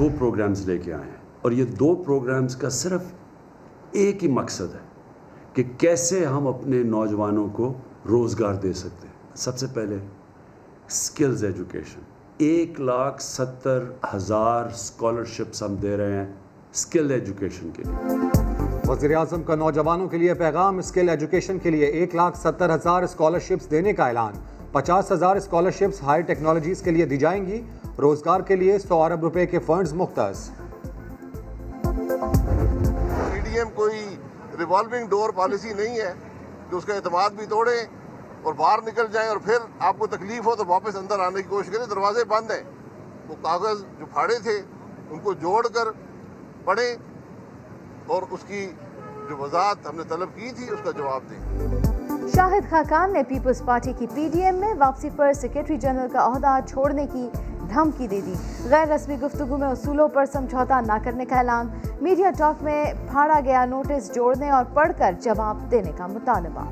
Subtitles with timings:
[0.00, 3.02] دو programmes لے کے آئے ہیں۔ اور یہ دو پروگرامز کا صرف
[3.92, 4.78] ایک ہی مقصد ہے
[5.52, 7.74] کہ کیسے ہم اپنے نوجوانوں کو
[8.08, 9.96] روزگار دے سکتے ہیں۔ سب سے پہلے
[10.88, 12.00] سکلز ایجوکیشن
[12.38, 13.84] ایک لاکھ ستر
[14.14, 16.32] ہزار اسکالرشپس ہم دے رہے ہیں
[16.72, 18.28] اسکل ایجوکیشن کے لیے۔
[18.88, 23.02] وزیر اعظم کا نوجوانوں کے لیے پیغام اسکل ایجوکیشن کے لیے ایک لاکھ ستر ہزار
[23.02, 24.32] اسکالرشپس دینے کا اعلان۔
[24.72, 27.62] پچاس ہزار اسکالرشپس ہائی ٹیکنالوجیز کے لیے دی جائیں گی۔
[28.00, 30.50] روزگار کے لیے سو ارب روپے کے فنڈز مختص۔
[33.32, 34.16] پی ڈی ایم کوئی
[34.58, 36.12] ریوالونگ ڈور پالیسی نہیں ہے
[36.70, 37.86] کہ اس کا اعتماد بھی توڑیں
[38.42, 41.48] اور باہر نکل جائیں اور پھر آپ کو تکلیف ہو تو واپس اندر آنے کی
[41.48, 42.62] کوشش کریں۔ دروازے بند ہیں۔
[43.28, 44.60] وہ کاغذ جو پھاڑے تھے
[45.10, 45.88] ان کو جوڑ کر
[46.64, 46.96] پڑھیں
[48.06, 48.66] اور اس کی
[49.28, 53.62] جو وضاحت ہم نے طلب کی تھی اس کا جواب دیں۔ شاہد خاقان نے پیپلز
[53.64, 57.28] پارٹی کی پی ڈی ایم میں واپسی پر سیکرٹری جنرل کا عہدہ چھوڑنے کی
[57.74, 58.34] دھمکی دے دی۔
[58.70, 61.68] غیر رسمی گفتگو میں اصولوں پر سمجھوتا نہ کرنے کا اعلان۔
[62.00, 66.64] میڈیا ٹاک میں پھاڑا گیا نوٹس جوڑنے اور پڑھ کر جواب دینے کا مطالبہ۔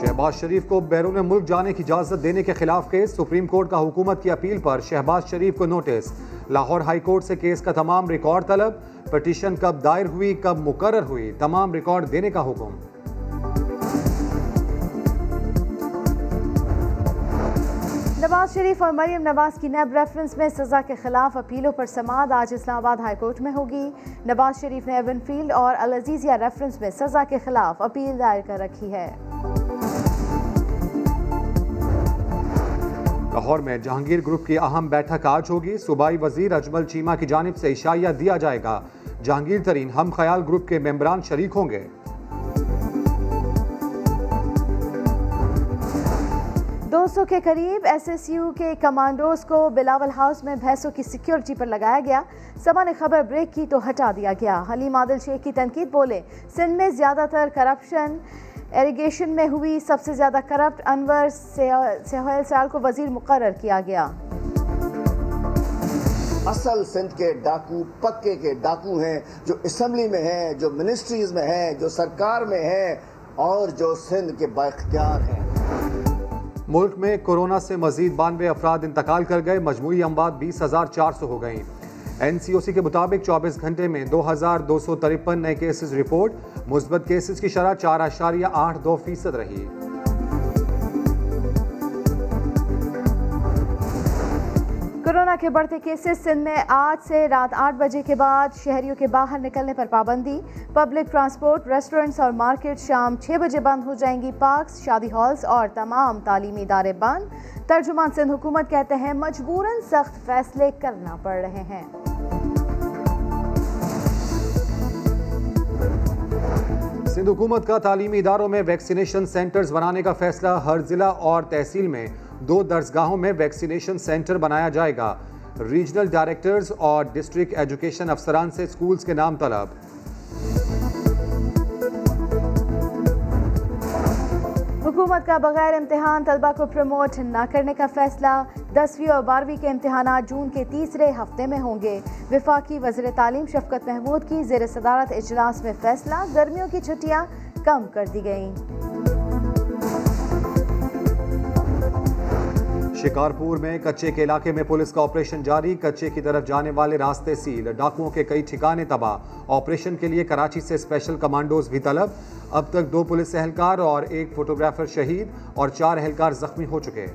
[0.00, 3.78] شہباز شریف کو بیرون ملک جانے کی اجازت دینے کے خلاف کیس۔ سپریم کورٹ کا
[3.78, 6.12] حکومت کی اپیل پر شہباز شریف کو نوٹس۔
[6.50, 8.72] لاہور ہائی کورٹ سے کیس کا تمام ریکارڈ طلب۔
[9.10, 12.91] پٹیشن کب دائر ہوئی، کب مقرر ہوئی، تمام ریکارڈ دینے کا حکم۔
[18.32, 22.32] نواز شریف اور مریم نواز کی نیب ریفرنس میں سزا کے خلاف اپیلوں پر سماعت
[22.32, 23.90] آج اسلام آباد ہائی کورٹ میں ہوگی۔
[24.26, 28.58] نواز شریف نے ایون فیلڈ اور العزیزیہ ریفرنس میں سزا کے خلاف اپیل دائر کر
[28.58, 29.06] رکھی ہے۔
[33.34, 37.56] لاہور میں جہانگیر گروپ کی اہم بیٹھک آج ہوگی۔ صوبائی وزیر اجمل چیمہ کی جانب
[37.56, 38.80] سے اشائیہ دیا جائے گا۔
[39.22, 41.86] جہانگیر ترین ہم خیال گروپ کے ممبران شریک ہوں گے۔
[46.92, 51.02] دو سو کے قریب ایس ایس یو کے کمانڈوز کو بلاول ہاؤس میں بھینسوں کی
[51.02, 52.20] سیکیورٹی پر لگایا گیا۔
[52.64, 56.20] سبا نے خبر بریک کی تو ہٹا دیا گیا۔ حلیم عادل شیخ کی تنقید بولے،
[56.56, 58.16] سندھ میں زیادہ تر کرپشن
[58.70, 64.06] ایریگیشن میں ہوئی، سب سے زیادہ کرپٹ انور سہیل سال کو وزیر مقرر کیا گیا۔
[66.46, 71.46] اصل سندھ کے ڈاکو پکے کے ڈاکو ہیں جو اسمبلی میں ہیں، جو منسٹریز میں
[71.48, 72.94] ہیں، جو سرکار میں ہیں
[73.48, 75.41] اور جو سندھ کے بااختیار ہیں۔
[76.72, 81.12] ملک میں کورونا سے مزید بانوے افراد انتقال کر گئے، مجموعی اموات بیس ہزار چار
[81.12, 81.62] سو ہو گئیں۔
[82.20, 85.54] این سی او سی کے مطابق چوبیس گھنٹے میں دو ہزار دو سو ترپن نئے
[85.54, 86.32] کیسز رپورٹ،
[86.66, 89.68] مثبت کیسز کی شرح چار اشاریہ آٹھ دو فیصد رہی۔
[95.32, 99.06] کورونا کے بڑھتے کیسز سندھ میں آج سے رات آٹھ بجے کے بعد شہریوں کے
[99.06, 100.40] باہر نکلنے پر پابندی۔
[100.72, 105.44] پبلک ٹرانسپورٹ ریسٹورنٹس اور مارکیٹ شام چھ بجے بند ہو جائیں گی۔ پارکس، شادی ہالز
[105.44, 107.24] اور تمام تعلیمی ادارے بند۔
[107.66, 111.82] ترجمان سندھ حکومت کہتے ہیں مجبوراً سخت فیصلے کرنا پڑ رہے ہیں۔
[117.06, 121.86] سندھ حکومت کا تعلیمی اداروں میں ویکسینیشن سینٹرز بنانے کا فیصلہ ہر ضلع اور تحصیل
[121.86, 122.06] میں۔
[122.48, 125.14] دو درسگاہوں میں ویکسینیشن سینٹر بنایا جائے گا۔
[125.70, 129.68] ریجنل ڈائریکٹرز اور ڈسٹرکٹ ایجوکیشن افسران سے سکولز کے نام طلب۔
[134.86, 138.42] حکومت کا بغیر امتحان طلبہ کو پروموٹ نہ کرنے کا فیصلہ۔
[138.74, 142.00] دسویں اور بارہویں کے امتحانات جون کے تیسرے ہفتے میں ہوں گے۔
[142.30, 147.26] وفاقی وزیر تعلیم شفقت محمود کی زیر صدارت اجلاس میں فیصلہ۔ گرمیوں کی چھٹیاں
[147.64, 148.81] کم کر دی گئیں۔
[153.02, 156.98] شکارپور میں کچے کے علاقے میں پولیس کا آپریشن جاری۔ کچے کی طرف جانے والے
[156.98, 159.16] راستے سیل۔ ڈاکوؤں کے کئی ٹھکانے تباہ۔
[159.48, 162.08] آپریشن کے لیے کراچی سے اسپیشل کمانڈوز بھی طلب۔
[162.50, 167.06] اب تک دو پولیس اہلکار اور ایک فوٹوگرافر شہید اور چار اہلکار زخمی ہو چکے۔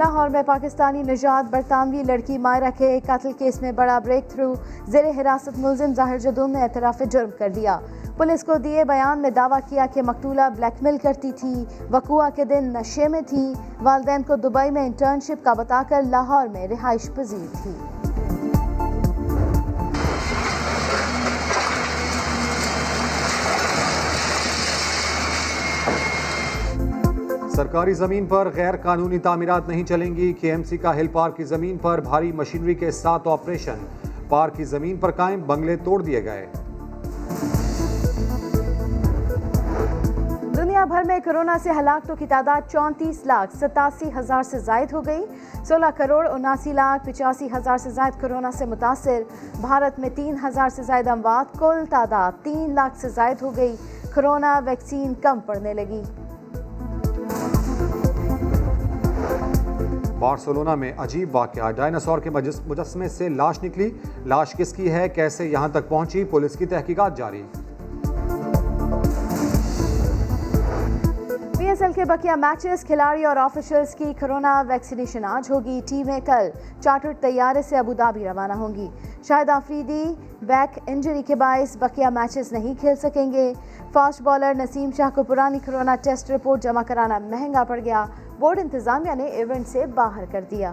[0.00, 4.54] لاہور میں پاکستانی نجات برطانوی لڑکی مائرہ کے قتل کیس میں بڑا بریک تھرو
[4.88, 7.78] زیر حراست ملزم ظاہر جدوم نے اعتراف جرم کر دیا۔
[8.16, 12.44] پولیس کو دیے بیان میں دعویٰ کیا کہ مقتولہ بلیک میل کرتی تھی۔ وقوع کے
[12.44, 17.10] دن نشے میں تھی۔ والدین کو دبئی میں انٹرنشپ کا بتا کر لاہور میں رہائش
[17.14, 17.72] پذیر تھی۔
[27.60, 31.36] سرکاری زمین پر غیر قانونی تعمیرات نہیں چلیں گی۔ کے ایم سی کا ہل پارک
[31.36, 33.74] کی زمین پر بھاری مشینری کے ساتھ آپریشن۔
[34.28, 36.46] پارک کی زمین پر قائم بنگلے توڑ دیے گئے۔
[40.56, 45.06] دنیا بھر میں کرونا سے ہلاکتوں کی تعداد چونتیس لاکھ ستاسی ہزار سے زائد ہو
[45.06, 45.24] گئی۔
[45.64, 49.22] سولہ کروڑ اناسی لاکھ پچاسی ہزار سے زائد کرونا سے متاثر۔
[49.60, 53.76] بھارت میں تین ہزار سے زائد اموات، کل تعداد تین لاکھ سے زائد ہو گئی۔
[54.14, 56.02] کرونا ویکسین کم پڑنے لگی۔
[60.20, 63.90] بارسلونا میں عجیب واقعہ، ڈائناسور کے مجسمے سے لاش نکلی۔
[64.26, 67.42] لاش کس کی ہے؟ کیسے یہاں تک پہنچی؟ پولیس کی تحقیقات جاری۔
[71.58, 76.20] پی ایس ایل کے بقیہ میچز، کھلاڑی اور آفیشلز کی کرونا ویکسینیشن آج ہوگی ٹیمیں
[76.26, 76.48] کل۔
[76.80, 78.88] چارٹر طیارے سے ابودابی روانہ ہوں گی۔
[79.28, 83.52] شاہد آفریدی بیک انجری کے باعث بقیہ میچز نہیں کھیل سکیں گے۔
[83.92, 88.06] فاسٹ بالر نسیم شاہ کو پرانی کرونا ٹیسٹ رپورٹ جمع کرانا مہنگا پڑ گیا۔
[88.40, 90.72] بورڈ انتظامیہ نے ایونٹ سے باہر کر دیا۔